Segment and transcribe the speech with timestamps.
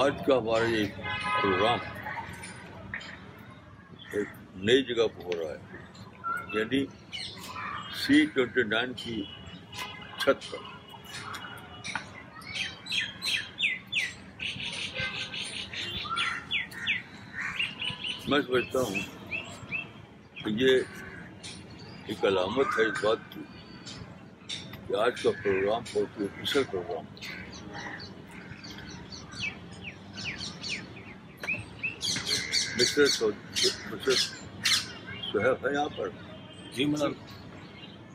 [0.00, 0.84] آج کا ہمارا یہ
[1.40, 1.78] پروگرام
[4.12, 4.28] ایک
[4.64, 6.84] نئی جگہ پہ ہو رہا ہے یعنی
[8.00, 9.22] سی ٹوینٹی نائن کی
[10.18, 10.72] چھت پر۔
[18.28, 19.00] میں سمجھتا ہوں
[20.44, 20.78] کہ یہ
[22.06, 23.40] ایک علامت ہے اس بات کی
[24.88, 27.32] کہ آج کا پروگرام بہت ہی اسپیشل پروگرام ہے۔
[32.78, 36.08] مسٹر سہیب ہے یہاں پر؟
[36.74, 37.12] جی مطلب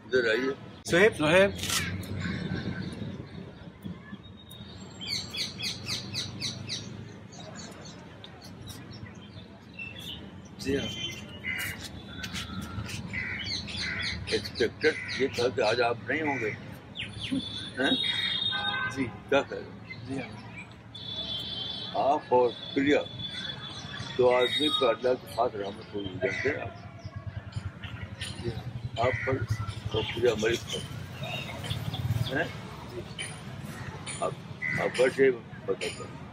[0.06, 0.52] ادھر آئیے۔
[0.92, 1.52] سہیب؟ سہیب۔
[10.58, 11.09] جی ہاں۔
[14.32, 16.50] ایکسپیکٹڈ یہ تھا کہ آج آپ نہیں ہوں گے۔
[17.80, 17.92] ہیں؟
[18.96, 19.62] جی۔ کیا رہے
[20.08, 20.58] جی ہاں۔
[22.14, 23.02] آپ اور پریا
[24.18, 26.74] دو آدمی پر اللہ کی خاص رحمت ہوئی جانتے ہیں آپ۔
[28.44, 28.64] جی ہاں۔
[28.98, 29.34] آپ پر
[29.92, 30.80] اور پریا ملک پر؟
[34.22, 35.32] آپ یہ
[35.66, 36.29] بتاتا ہوں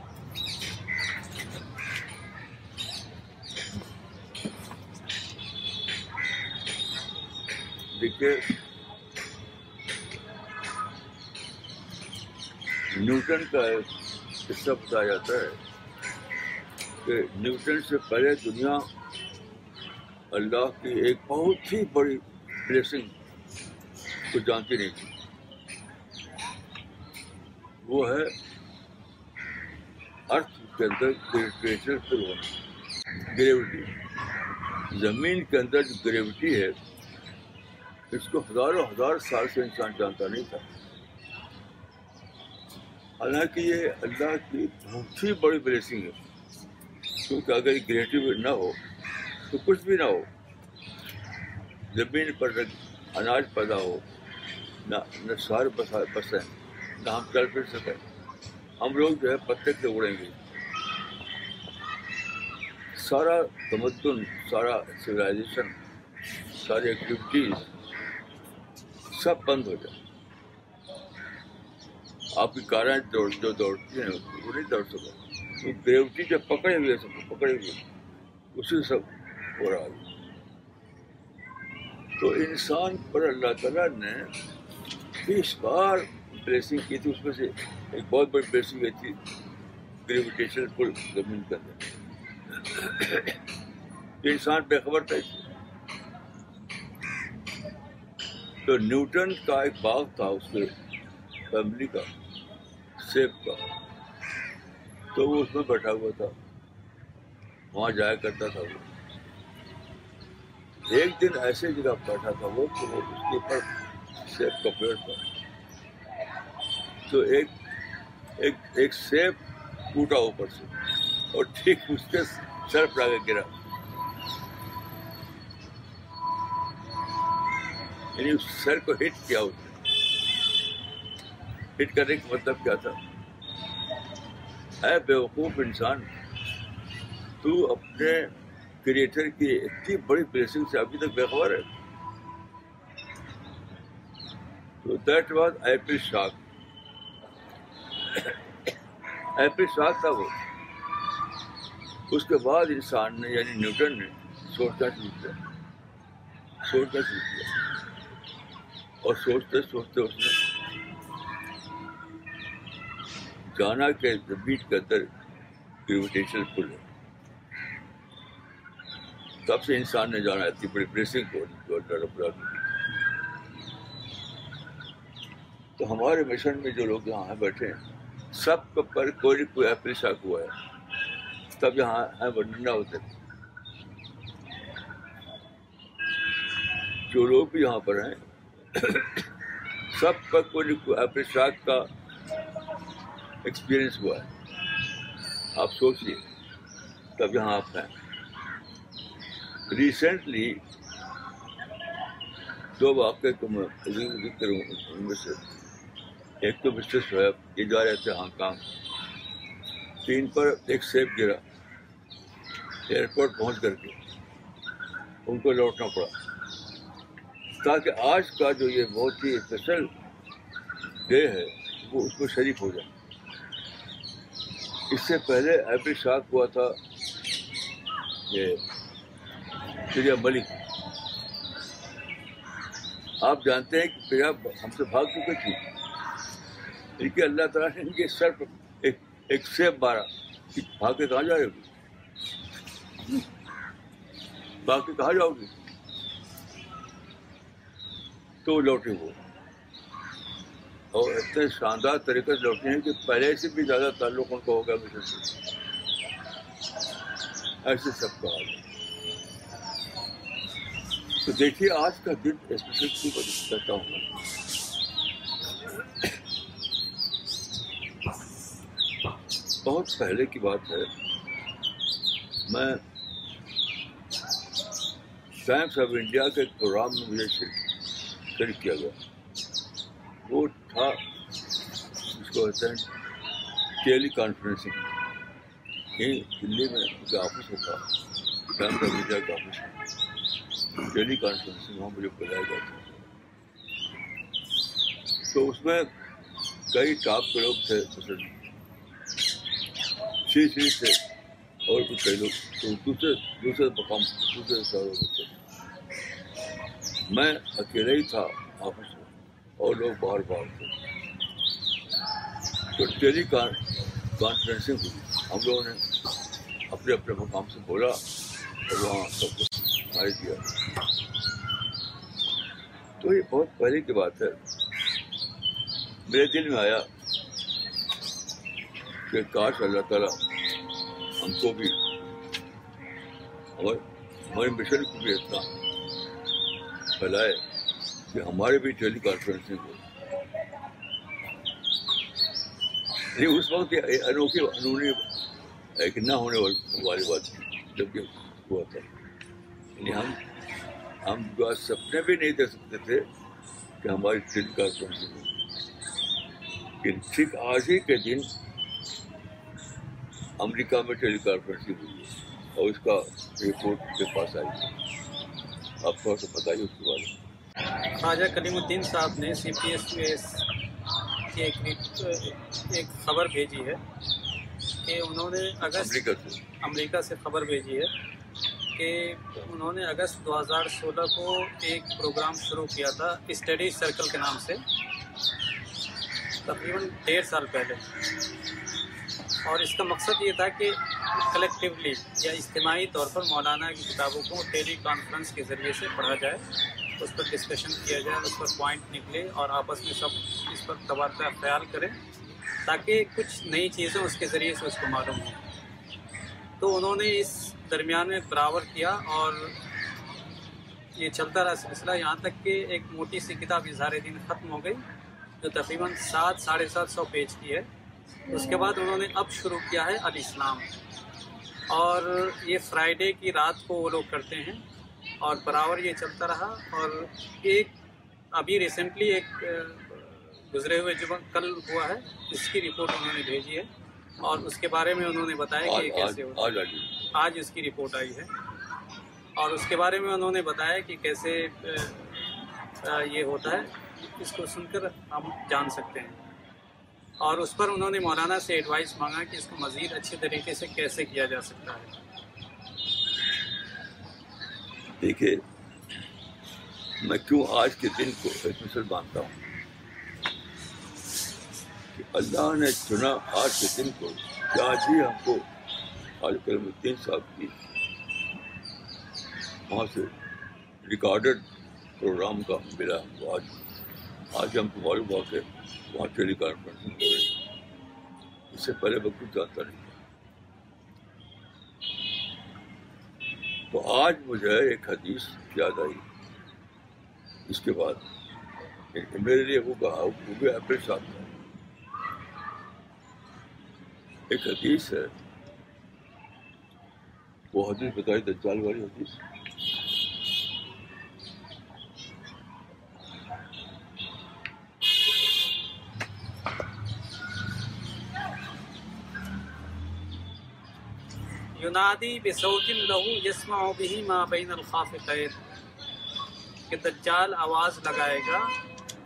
[8.01, 8.31] دیکھیے۔
[12.97, 13.87] نیوٹن کا ایک
[14.49, 15.49] قصہ بتایا جاتا ہے
[17.05, 18.77] کہ نیوٹن سے پہلے دنیا
[20.31, 22.17] اللہ کی ایک بہت ہی بڑی
[22.69, 23.09] بلیسنگ
[24.33, 25.09] کو جانتی نہیں تھی۔
[27.89, 28.25] وہ ہے
[30.29, 31.97] ارتھ کے اندر گریویٹیشن
[33.39, 33.83] گریوٹی
[35.01, 36.69] زمین کے اندر جو گریوٹی ہے
[38.13, 40.59] اس کو ہزاروں ہزار سال سے انسان جانتا نہیں تھا۔
[43.21, 46.11] حالانکہ یہ اللہ کی بہت ہی بڑی بلیسنگ ہے۔
[47.29, 48.71] کیونکہ اگر یہ گریٹو نہ ہو،
[49.51, 50.21] تو کچھ بھی نہ ہو۔
[51.95, 52.49] زمین پر
[53.15, 53.99] اناج پیدا ہو،
[54.87, 55.67] نہ نہ سار
[56.15, 56.39] بسیں
[57.05, 57.95] نہ ہم چل پھر سکیں
[58.81, 60.31] ہم لوگ جو ہے پتے سے اڑیں گے۔
[62.97, 65.73] سارا تمدن، سارا سویلائزیشن
[66.67, 67.76] ساری ایکٹیویٹیز
[69.27, 70.03] سب بند ہو جائے
[72.37, 74.09] آپ کی کاریں دوڑ جو دوڑتی ہیں،
[74.47, 77.71] وہ نہیں دوڑ سکے گریوٹی جب پکڑے ہوئے سب کو پکڑے ہوئے
[78.55, 78.99] اسی سب
[79.61, 80.17] ہو رہا ہے۔
[82.21, 84.13] تو انسان پر اللہ تعالیٰ نے
[85.27, 85.99] بیس بار
[86.45, 87.45] بلیسنگ کی تھی۔ اس میں سے
[87.93, 89.13] ایک بہت بڑی بلیسنگ ہوئی تھی۔
[90.09, 91.85] گریویٹیشن پل زمین کے اندر۔
[94.23, 95.47] انسان بے خبر تھا۔ اس سے
[98.67, 100.67] تو نیوٹن کا ایک باغ تھا اس کے
[101.51, 101.99] فیملی کا،
[103.13, 103.67] سیب کا۔
[105.17, 106.25] تو وہ اس میں بیٹھا ہوا تھا۔
[107.73, 108.79] وہاں جایا کرتا تھا وہ۔
[110.91, 113.59] ایک دن ایسے جگہ بیٹھا تھا وہ کہ وہ اس کے اوپر
[114.29, 115.13] سیب کا پیڑ تھا۔
[117.11, 117.49] تو ایک
[118.37, 119.33] ایک ایک سیب
[119.95, 120.65] ٹوٹا اوپر سے
[121.35, 122.19] اور ٹھیک اس کے
[122.73, 123.56] سر پر آگے گرا۔
[128.19, 129.71] یعنی اس سر کو ہٹ کیا اس نے.
[131.81, 132.91] ہٹ کرنے کا مطلب کیا تھا؟
[134.87, 136.03] اے بیوقوف انسان،
[137.43, 138.13] تو اپنے
[138.85, 141.63] کریٹر کی اتنی بڑی بلیسنگ سے ابھی تک بے خبر ہے؟
[144.83, 146.33] تو that was apple shock
[149.39, 150.29] apple shock تھا وہ.
[152.17, 154.07] اس کے بعد انسان نے یعنی نیوٹن نے
[154.57, 155.33] سوچنا شروع کیا.
[156.71, 157.66] سوچنا شروع کیا.
[159.07, 160.55] اور سوچتے سوچتے اس نے
[163.59, 165.03] جانا کہ زمین کے اندر
[165.89, 166.77] گریویٹیشن پل ہے
[169.47, 172.21] تب سے انسان نے جانا اتنی بڑی بلیسنگ کو رب
[175.77, 177.93] تو ہمارے مشن میں جو لوگ یہاں ہیں بیٹھے ہیں،
[178.33, 180.47] سب کا پر کوئی نہ کوئی ایپل شاک ہوا ہے۔
[181.59, 182.97] تب یہاں ہیں ورنہ ہوتے۔
[187.11, 188.26] جو لوگ بھی یہاں پر ہیں
[190.01, 191.85] سب کا کوئی نہ کوئی شاک کا
[193.45, 194.53] ایکسپیرئنس ہوا ہے۔
[195.57, 196.15] آپ سوچیے،
[197.19, 197.97] تب یہاں آپ ہیں۔
[199.77, 200.55] ریسنٹلی
[202.81, 205.31] دو واقعے کو میں ذکر کروں ان میں سے۔
[206.41, 208.57] ایک تو مسٹر سہیب یہ جا رہے تھے ہانگ کانگ۔
[210.07, 211.35] تین پر ایک سیب گرا۔
[212.89, 213.89] ایئرپورٹ پہنچ کر کے
[215.27, 216.26] ان کو لوٹنا پڑا۔
[217.67, 219.85] تاکہ آج کا جو یہ بہت ہی اسپیشل
[221.09, 221.45] ڈے ہے،
[221.93, 222.89] وہ اس میں شریک ہو جائے۔
[224.93, 226.67] اس سے پہلے ایپل شاک ہوا تھا
[228.31, 228.57] یہ
[229.95, 230.53] پریا ملک۔
[233.31, 234.31] آپ جانتے ہیں کہ پریا
[234.63, 235.53] ہم سے بھاگ چکے تھی
[236.99, 238.99] لیکن اللہ تعالیٰ نے ان کے سر پر ایک
[239.29, 240.03] ایک سیب مارا
[240.55, 243.19] کہ بھاگ کے کہاں جا رہے ہو
[244.65, 245.56] بھاگ کے کہاں جاؤ گے؟
[248.47, 249.11] تو وہ لوٹے وہ
[250.91, 254.57] اور اتنے شاندار طریقے سے لوٹے ہیں کہ پہلے سے بھی زیادہ تعلق ان کو
[254.57, 255.51] ہو گیا مشن سے
[257.65, 258.45] ایسے سب کا حال
[261.27, 264.01] تو دیکھیے، آج کا دن اسپیشل کی وجہ کرتا ہوں میں۔
[269.65, 270.85] بہت پہلے کی بات ہے۔
[272.51, 272.75] میں
[275.47, 277.66] ٹائمس آف انڈیا کے ایک پروگرام میں مجھے شرک
[278.39, 278.91] شرک کیا گیا۔
[280.31, 280.87] وہ تھا
[282.21, 282.75] اس کو کہتے ہیں
[283.85, 284.73] ٹیلی کانفرنسنگ۔
[286.01, 287.77] یہیں دلی میں ان کا آفس ہوتا
[288.59, 292.77] ٹائمس آف انڈیا کا آفس ہے ٹیلی کانفرنسنگ وہاں مجھے بلایا گیا تھا
[295.35, 295.83] تو اس میں
[296.73, 298.19] کئی ٹاپ کے لوگ تھے مثلاً
[300.29, 300.93] شری شری تھے
[301.67, 302.29] اور بھی کئی لوگ۔
[302.61, 304.01] تو دوسرے دوسرے مقام
[304.37, 305.36] دوسرے شہروں میں تھے۔
[307.11, 308.21] میں اکیلا ہی تھا
[308.61, 309.05] آفس میں،
[309.57, 310.67] اور لوگ باہر باہر تھے۔
[312.79, 314.91] تو ٹیلی کانفرنسنگ ہوئی۔
[315.31, 315.71] ہم لوگوں نے
[316.71, 320.35] اپنے اپنے مقام سے بولا اور وہاں سب کو سنائی دیا۔
[323.01, 324.29] تو یہ بہت پہلے کی بات ہے۔
[326.09, 326.79] میرے دل میں آیا
[329.11, 330.09] کہ کاش اللہ تعالیٰ
[331.23, 331.69] ہم کو بھی
[333.57, 333.77] اور
[334.31, 335.39] ہمارے مشن کو بھی اتنا
[336.99, 337.33] پھیلائے
[338.13, 339.73] کہ ہمارے بھی ٹیلی کانفرنسنگ ہو۔
[343.39, 343.75] اس وقت
[344.07, 344.89] انوکھی انہونی
[345.83, 348.01] ایک نہ ہونے والی بات تھی، جب یہ
[348.51, 348.81] ہوا تھا۔
[349.77, 350.13] یعنی ہم
[351.07, 353.01] ہم جو آج سپنے بھی نہیں دے سکتے تھے
[353.83, 355.23] کہ ہماری ٹیلی کانفرنسنگ ہو۔
[356.85, 358.19] لیکن ٹھیک آج ہی کے دن
[360.39, 362.05] امریکہ میں ٹیلی کانفرنسنگ ہوئی ہے
[362.55, 362.93] اور اس کا
[363.47, 364.86] رپورٹ کے پاس آئی۔ ہے
[365.85, 369.93] آپ سا بتائیے اس کے بارے میں۔ خواجہ کلیم الدین صاحب نے C P S
[369.93, 370.25] U S
[371.35, 373.75] کی ایک خبر بھیجی ہے
[374.87, 377.87] کہ انہوں نے اگست امریکہ سے۔ امریکہ سے خبر بھیجی ہے
[378.79, 379.15] کہ
[379.53, 384.19] انہوں نے اگست دو ہزار سولہ کو ایک پروگرام شروع کیا تھا اسٹڈی سرکل کے
[384.19, 384.55] نام سے
[386.45, 387.75] تقریباً ڈیڑھ سال پہلے۔
[389.47, 390.71] اور اس کا مقصد یہ تھا کہ
[391.33, 396.15] کلیکٹیولی یا اجتماعی طور پر مولانا کی کتابوں کو ٹیلی کانفرنس کے ذریعے سے پڑھا
[396.15, 396.37] جائے،
[397.01, 400.09] اس پر ڈسکشن کیا جائے، اس پر پوائنٹ نکلے اور آپس میں سب
[400.53, 401.89] اس پر تبادلہ خیال کریں
[402.67, 405.33] تاکہ کچھ نئی چیزیں اس کے ذریعے سے اس کو معلوم ہوں۔
[406.61, 409.33] تو انہوں نے اس درمیان میں برابر کیا اور
[410.97, 414.65] یہ چلتا رہا سلسلہ۔ یہاں تک کہ ایک موٹی سی کتاب اظہار دین ختم ہو
[414.65, 414.75] گئی،
[415.43, 417.61] جو تقریباً سات، ساڑھے سات سو پیج کی ہے۔
[418.27, 420.59] اس کے بعد انہوں نے اب شروع کیا ہے الاسلام۔
[421.69, 424.53] اور یہ فرائیڈے کی رات کو وہ لوگ کرتے ہیں۔
[425.19, 427.05] اور برابر یہ چلتا رہا۔ اور
[427.43, 427.69] ایک
[428.31, 429.25] ابھی ریسنٹلی ایک
[430.55, 431.95] گزرے ہوئے جو کل ہوا ہے۔
[432.31, 433.63] اس کی رپورٹ انہوں نے بھیجی ہے۔
[434.19, 436.43] اور اس کے بارے میں انہوں نے بتایا کہ کیسے آج ہوتا
[437.13, 438.23] آج اس کی رپورٹ آئی ہے۔
[439.35, 441.47] اور اس کے بارے میں انہوں نے بتایا کہ کیسے
[443.11, 443.61] یہ ہوتا ہے۔
[444.21, 444.79] اس کو سن کر
[445.11, 445.21] ہم
[445.51, 446.26] جان سکتے ہیں۔
[447.19, 450.55] اور اس پر انہوں نے مولانا سے ایڈوائس مانگا کہ اس کو مزید اچھے طریقے
[450.55, 451.87] سے کیسے کیا جا سکتا ہے۔
[455.03, 455.37] دیکھیے،
[457.03, 459.29] میں کیوں آج کے دن کو اسپیشل مانتا ہوں؟
[461.97, 464.09] کہ اللہ نے چنا آج کے دن کو
[464.55, 465.37] کہ آج ہی ہم کو
[466.27, 467.47] آج کل میں تین صاحب کی
[469.71, 470.01] وہاں سے
[470.91, 471.39] ریکارڈڈ
[471.99, 473.43] پروگرام کا ملا ہم کو آج۔
[474.35, 475.41] آج ہم کو معلوم ہوا کہ
[475.97, 477.35] وہاں ٹیلی کانفرنسنگ ہو رہی
[478.53, 480.03] اس سے پہلے میں کچھ جانتا نہیں تھا۔
[483.71, 485.23] تو آج مجھے ایک حدیث
[485.57, 485.99] یاد آئی۔
[487.49, 487.95] اس کے بعد
[489.21, 491.23] میرے لیے وہ کہا، وہ بھی ایپل صاحب کا
[494.29, 495.07] ایک حدیث ہے۔
[497.55, 499.36] وہ حدیث بتائی، دجال والی حدیث۔
[511.77, 515.33] ینادی بصوت لہو یسمع به ما بین الخافقین
[516.69, 518.39] کہ دجال آواز لگائے گا،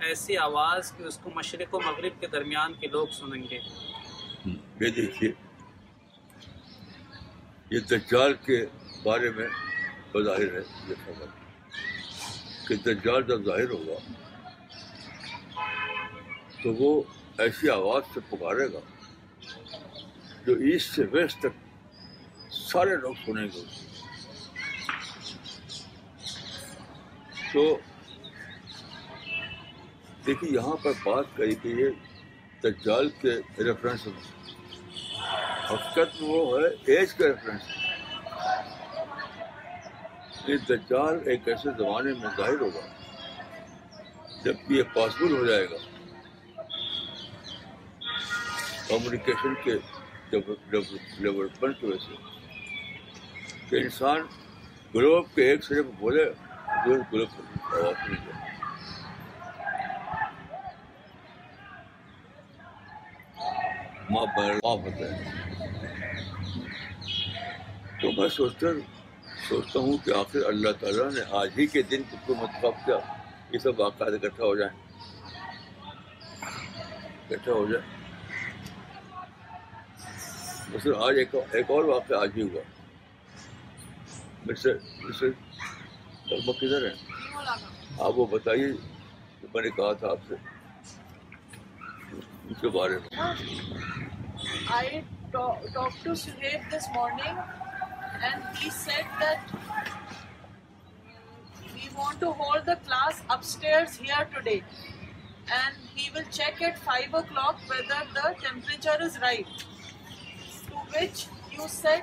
[0.01, 3.59] ایسی آواز کہ اس کو مشرق و مغرب کے درمیان کے لوگ سنیں گے۔
[4.81, 5.33] یہ دیکھیے،
[7.71, 8.67] یہ دجال کے
[9.03, 9.49] بارے میں
[10.13, 11.27] بظاہر ہے، یہ خبر۔
[12.69, 13.99] کہ دجال جب ظاہر ہوگا،
[16.63, 17.03] تو وہ
[17.39, 18.81] ایسی آواز سے پکارے گا
[20.47, 21.70] جو ایسٹ سے ویسٹ تک
[22.71, 23.63] سارے لوگ سنیں گے
[27.53, 27.63] تو
[30.27, 31.89] دیکھیے، یہاں پر بات کہی کہ یہ
[32.65, 33.35] دجال کے
[33.65, 34.23] ریفرنس میں
[35.71, 37.65] حقیقت وہ ہے ایج کا ریفرنس
[40.47, 42.87] کہ دجال ایک ایسے زمانے میں ظاہر ہوگا،
[44.45, 45.77] جب یہ پاسبل ہو جائے گا۔
[48.89, 49.79] کمیونیکیشن کے
[50.31, 52.30] ڈیولپمنٹ کی وجہ سے۔
[53.71, 54.21] کہ انسان
[54.95, 56.25] گلوب کے ایک سرے پہ بولے
[56.85, 58.49] دو گلوب پر آواز نہیں جائے
[64.11, 65.39] ماں معاف ہوتا ہے۔
[68.01, 68.67] تو میں سوچتا
[69.49, 72.99] سوچتا ہوں کہ آخر اللہ تعالیٰ نے آج ہی کے دن کو متفق کیا،
[73.53, 74.77] یہ سب واقعات اکٹھا ہو جائیں۔
[77.31, 77.85] اکٹھا ہو جائے
[80.75, 82.80] مثلاً آج ایک ایک اور واقعہ آج ہی ہوا۔
[84.47, 85.31] مسٹر مسٹر
[86.29, 86.97] سلمہ کدھر ہیں
[88.01, 88.67] آپ وہ بتائیے
[89.55, 90.35] میں نے کہا تھا آپ سے۔
[92.51, 93.23] اس کے بارے میں۔
[94.75, 95.01] I
[95.33, 95.65] talk
[96.05, 97.39] to Suhaib this morning
[98.21, 99.55] and he said that
[101.65, 104.59] we want to hold the class upstairs here today
[105.49, 109.63] and he will check at five o'clock whether the temperature is right
[110.69, 112.03] to which which you said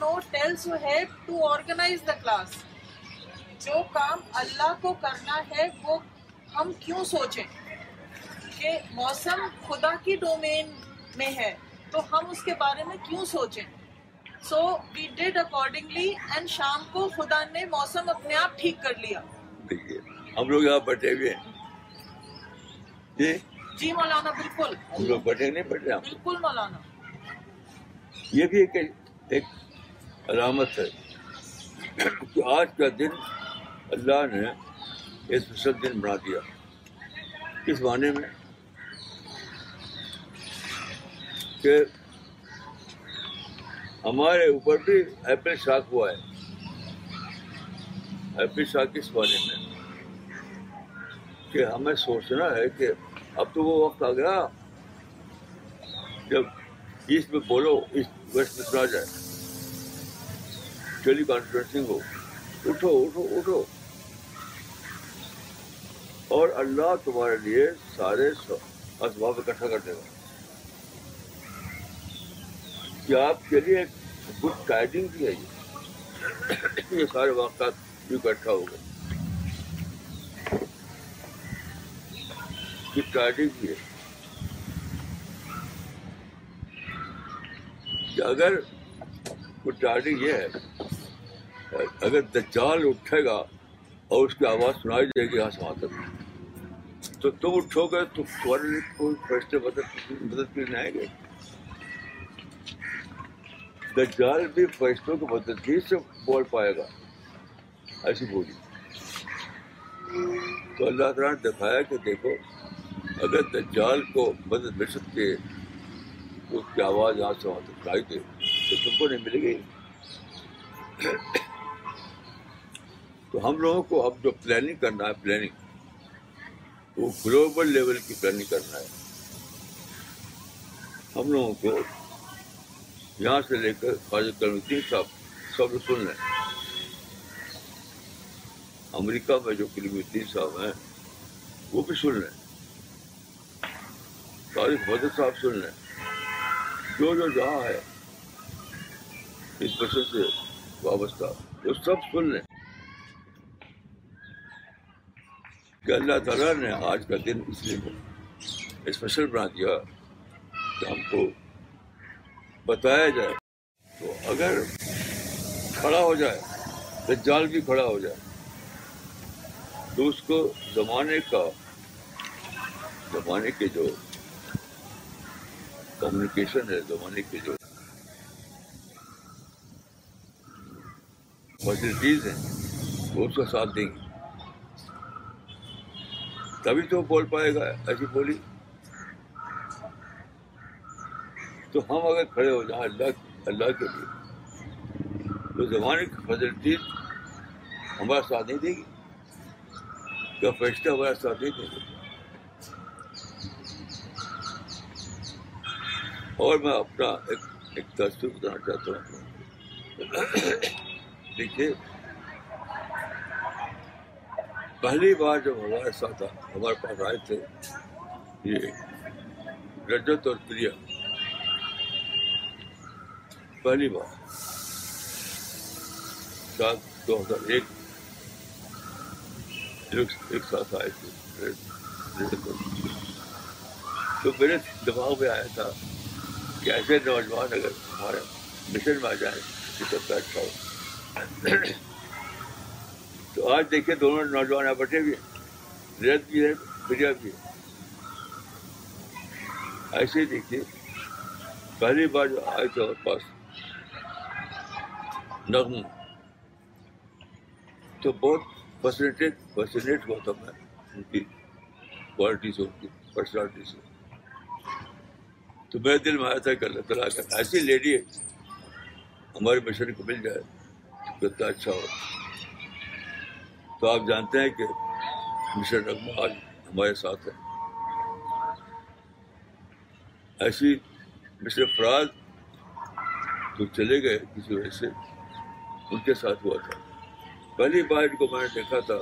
[0.00, 2.50] no, tell Suhaib to organize the class.
[3.60, 5.98] جو کام اللہ کو کرنا ہے وہ
[6.54, 7.44] ہم کیوں سوچیں؟
[8.58, 10.70] کہ موسم خدا کی ڈومین
[11.16, 11.54] میں ہے
[11.90, 13.62] تو ہم اس کے بارے میں کیوں سوچیں؟
[14.42, 19.20] So we did accordingly and شام کو خدا نے موسم اپنے آپ ٹھیک کر لیا۔
[19.70, 19.98] دیکھیے
[20.38, 21.52] ہم لوگ یہاں بیٹھے ہوئے ہیں۔
[23.18, 23.38] جی؟
[23.78, 26.78] جی مولانا بالکل۔ ہم لوگ بیٹھے نہیں ہم بالکل مولانا۔
[28.32, 28.90] یہ بھی ایک
[29.28, 29.44] ایک
[30.28, 30.84] علامت ہے
[32.34, 33.08] کہ آج کا دن
[33.90, 36.40] اللہ نے ایک اسپیشل دن بنا دیا۔
[37.66, 38.28] کس معنی میں
[41.62, 41.78] کہ
[44.04, 46.16] ہمارے اوپر بھی ایپل شاک ہوا ہے۔
[48.38, 49.74] ایپل شاک کس معنی میں
[51.52, 52.88] کہ ہمیں سوچنا ہے کہ
[53.36, 54.46] اب تو وہ وقت آ گیا۔
[56.30, 56.42] جب
[57.08, 59.04] ایسٹ میں بولو ایسٹ ویسٹ میں سنا جائے
[61.04, 61.98] ٹیلی کانفرنسنگ ہو
[62.64, 63.62] اٹھو اٹھو اٹھو
[66.30, 67.66] اور اللہ تمہارے لیے
[67.96, 70.14] سارے اسباب اکٹھا کر دے گا
[73.06, 75.32] کیا آپ کے لیے ایک گڈ گائیڈنگ بھی ہے
[76.92, 77.74] یہ سارے واقعات
[78.08, 78.84] بھی اکٹھا ہو گئے
[82.96, 83.74] گڈ گائیڈنگ بھی ہے
[88.26, 88.52] اگر
[89.66, 90.46] گڈ یہ ہے،
[92.00, 93.36] اگر دجال اٹھے گا
[94.08, 96.16] اور اس کی آواز سنائی جائے گی، یہاں سے وہاں تک
[97.20, 101.06] تو تم اٹھو گے، تو تمہارے لیے کوئی فیصلے مدد مدد کے لیے آئیں گے۔
[103.96, 106.86] دجال بھی فیصلوں کی مدد ہی سے بول پائے گا۔
[108.04, 108.52] ایسی بولی۔
[110.78, 112.28] تو اللہ تعالیٰ نے دکھایا کہ دیکھو،
[113.22, 115.55] اگر دجال کو مدد مل سکتی ہے
[116.50, 118.18] اس کی آواز یہاں سے وہاں تک سنائی دے
[118.70, 119.58] تو تم کو نہیں ملے گی
[123.30, 125.48] تو ہم لوگوں کو اب جو پلاننگ کرنا ہے پلاننگ
[126.96, 128.86] وہ گلوبل لیول کی پلاننگ کرنا ہے۔
[131.16, 131.78] ہم لوگوں کو
[133.18, 135.04] یہاں سے لے کر خواجہ کلمدین صاحب
[135.56, 136.32] سب سن لیں۔
[138.92, 140.72] امریکہ میں جو کلیم الدین صاحب ہیں،
[141.72, 142.30] وہ بھی سن لیں۔
[144.54, 145.85] طارق حضرت صاحب سن لیں۔
[146.98, 147.80] جو جو جہاں ہے۔
[149.60, 150.42] اس بچے سے
[150.82, 151.24] وابستہ۔
[151.64, 152.42] وہ سب سن لیں۔
[155.86, 157.76] کہ اللہ تعالیٰ نے آج کا دن اس لیے
[158.86, 159.78] اسپیشل بنا دیا
[160.80, 161.18] کہ ہم کو
[162.66, 163.34] بتایا جائے۔
[164.00, 164.62] تو اگر
[165.74, 166.40] کھڑا ہو جائے،
[167.08, 168.16] دجال بھی کھڑا ہو جائے،
[169.96, 171.50] تو اس کو زمانے کا،
[173.12, 173.86] زمانے کے جو
[175.98, 177.52] کمیونیکیشن ہے، زمانے کے جو
[181.64, 182.40] فیسلٹیز ہیں،
[183.14, 184.04] وہ اس کا ساتھ دیں گے۔
[186.62, 188.38] تبھی تو بول پائے گا ایسی بولی۔
[191.72, 193.04] تو ہم اگر کھڑے ہو جائیں اللہ
[193.46, 194.06] اللہ کے لیے،
[195.56, 196.78] تو زمانے کی فیسلٹیز
[198.00, 198.82] ہمارا ساتھ نہیں دے گی۔
[200.40, 201.95] کیا فرشتہ ہمارا ساتھ نہیں دے گا
[206.36, 207.38] اور میں اپنا ایک
[207.76, 209.26] ایک تصویر بتانا چاہتا ہوں۔
[211.38, 211.70] دیکھیے،
[214.80, 216.22] پہلی بار جب ہمارے ساتھ
[216.56, 217.46] ہمارے پاس آئے تھے،
[218.44, 218.56] یہ
[219.88, 220.70] رجت اور پریا۔
[223.62, 224.14] پہلی بار۔
[226.56, 226.76] سال
[227.06, 227.64] دو ہزار ایک
[230.30, 231.50] ایک ساتھ آئے تھے۔
[234.22, 235.95] تو میرے دماغ میں آیا تھا
[236.66, 237.68] کہ ایسے نوجوان اگر
[238.00, 238.20] ہمارے
[238.68, 239.40] مشن میں آ جائیں
[239.78, 240.48] تو سب کا اچھا ہو۔
[243.34, 245.38] تو آج دیکھیے دونوں نوجوان یہاں بیٹھے بھی ہیں۔
[246.04, 246.54] رت بھی ہے،
[246.88, 247.48] پریا بھی ہے۔
[249.92, 250.60] ایسے ہی دیکھیے،
[251.78, 253.22] پہلی بار جو آئے تھے ہمارے پاس
[255.48, 255.74] نغم
[258.02, 258.40] تو بہت
[258.82, 260.52] فیسنیٹیڈ فیسنیٹ ہوا تھا میں،
[260.94, 261.20] ان کی
[262.16, 263.85] کوالٹی سے ان کی پرسنالٹی سے۔
[265.70, 268.02] تو میرے دل میں آیا تھا کہ اللہ تعالیٰ کا ایسی لیڈی ہے
[269.34, 270.40] ہمارے مشن کو مل جائے
[271.20, 271.80] تو کتنا اچھا ہو۔
[273.80, 274.64] تو آپ جانتے ہیں کہ
[275.56, 276.32] مشن رقم آج
[276.66, 277.32] ہمارے ساتھ ہے۔
[280.38, 280.74] ایسی
[281.42, 282.06] مشر فراز
[283.58, 284.86] تو چلے گئے کسی وجہ سے،
[285.90, 286.80] ان کے ساتھ ہوا تھا۔
[287.56, 288.94] پہلی بار ان کو میں نے دیکھا تھا،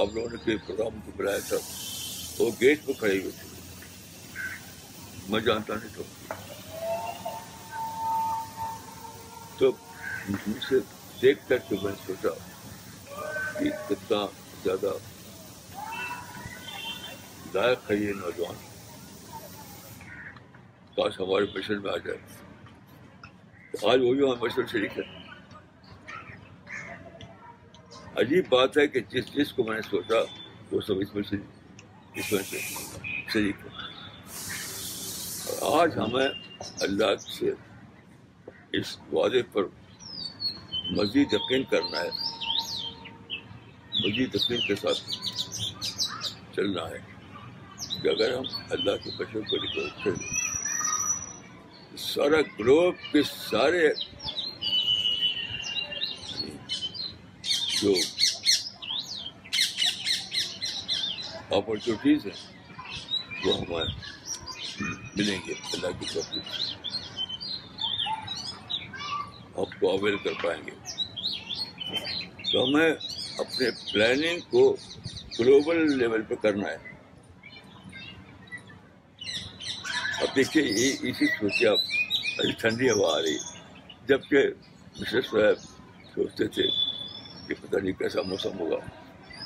[0.00, 1.56] آپ لوگوں نے کوئی پروگرام کو بلایا تھا،
[2.38, 3.53] وہ گیٹ پہ کھڑے ہوئے تھے۔
[5.28, 6.34] میں جانتا نہیں تھا۔
[9.58, 9.72] تو
[10.28, 10.74] مجھ سے
[11.22, 12.28] دیکھ کر کے میں نے سوچا
[13.58, 14.26] کہ کتنا
[14.64, 14.92] زیادہ
[17.54, 18.54] لائق ہے یہ نوجوان۔
[20.96, 22.18] کاش ہمارے مشن میں آ جائے۔
[23.72, 25.02] تو آج وہ بھی ہمارے مشن شریک ہے۔
[28.16, 30.14] عجیب بات ہے کہ جس چیز کو میں نے سوچا
[30.72, 31.36] وہ سب اس میں سے
[32.14, 32.58] اس میں سے
[33.32, 33.83] شریک ہے۔
[35.64, 36.28] آج ہمیں
[36.82, 37.50] اللہ سے
[38.78, 39.62] اس وعدے پر
[40.96, 42.10] مزید یقین کرنا ہے،
[44.00, 45.00] مزید یقین کے ساتھ
[46.56, 46.98] چلنا ہے
[48.02, 48.44] کہ اگر ہم
[48.76, 50.14] اللہ کے بچوں کو نکل
[52.06, 53.88] سارا گروپ کے سارے
[57.80, 57.92] جو
[61.56, 62.40] اپرچونیٹیز ہیں،
[63.44, 64.13] وہ ہمیں
[64.80, 66.24] ملیں گے، اللہ کی طرف
[69.58, 70.70] آپ کو اویل کر پائیں گے۔
[72.52, 72.90] تو ہمیں
[73.38, 74.76] اپنے پلاننگ کو
[75.38, 76.94] گلوبل لیول پہ کرنا ہے۔
[80.20, 81.78] اب دیکھیے، یہ اسی سوچے آپ
[82.38, 83.58] ابھی ٹھنڈی ہوا آ رہی۔ ہے
[84.08, 84.38] جبکہ
[85.00, 85.62] مسٹر صاحب
[86.14, 86.62] سوچتے تھے
[87.48, 88.76] کہ پتہ نہیں کیسا موسم ہوگا۔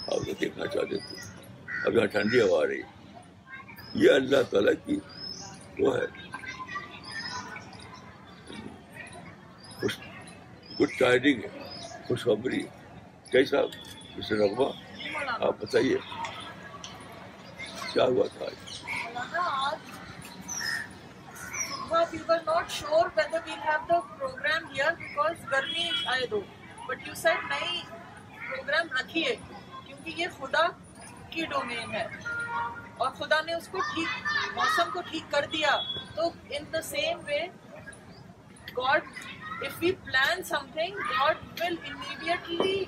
[0.00, 1.16] آپ کو دیکھنا چاہتے تھے۔
[1.86, 2.80] اب یہاں ٹھنڈی ہوا آ رہی۔
[3.94, 4.98] یہ اللہ تعالیٰ کی
[12.08, 12.62] خوش خبری
[15.40, 15.96] آپ بتائیے۔
[17.92, 18.26] کیا ہوا
[29.86, 30.66] کیونکہ یہ خدا
[31.30, 31.94] کی ڈومین
[32.98, 34.08] اور خدا نے اس کو ٹھیک
[34.54, 35.76] موسم کو ٹھیک کر دیا۔
[36.14, 37.40] تو in the same way
[38.76, 39.02] God
[39.66, 42.84] if we plan something God will immediately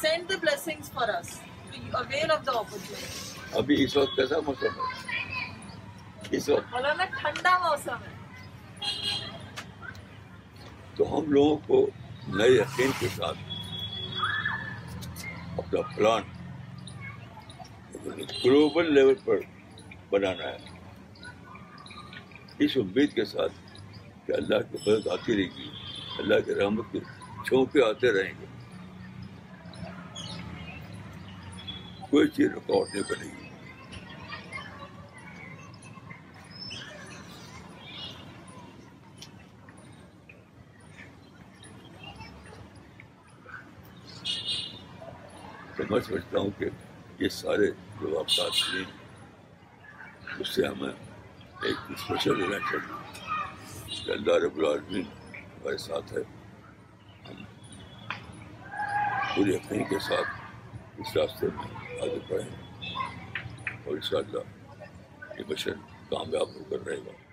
[0.00, 1.38] send the blessing for us
[1.92, 4.90] avail of the opportunity ابھی اس وقت کیسا موسم ہے؟
[6.30, 8.20] اس وقت۔ مولانا ٹھنڈا موسم ہے۔
[10.96, 11.86] تو ہم لوگوں کو
[12.28, 13.38] نئے یقین کے ساتھ
[15.58, 16.22] اپنا پلان
[18.06, 19.36] گلوبل لیول پر
[20.10, 20.56] بنانا ہے۔
[22.58, 23.52] اس امید کے ساتھ
[24.26, 25.70] کہ اللہ کی مدد آتی رہے گی،
[26.18, 26.98] اللہ کے رحمت کے
[27.46, 28.46] چھونکے آتے رہیں گے۔
[32.10, 33.42] کوئی چیز رکاوٹ نہیں بنے گی۔
[45.76, 46.66] تو میں سمجھتا ہوں کہ
[47.18, 47.66] یہ سارے
[48.00, 48.76] جو آپ ساتھ
[50.38, 50.92] اس سے ہمیں
[51.62, 55.02] ایک اسپیشل لینا چاہیے کہ اللہ رب العالمین
[55.36, 56.22] ہمارے ساتھ ہے۔
[57.28, 57.44] ہم
[59.36, 60.28] پورے یقین کے ساتھ
[61.00, 62.50] اس راستے میں آگے بڑھیں
[63.84, 64.44] اور ان شاء اللہ
[65.38, 65.72] یہ مشن
[66.10, 67.31] کامیاب ہو کر رہے گا۔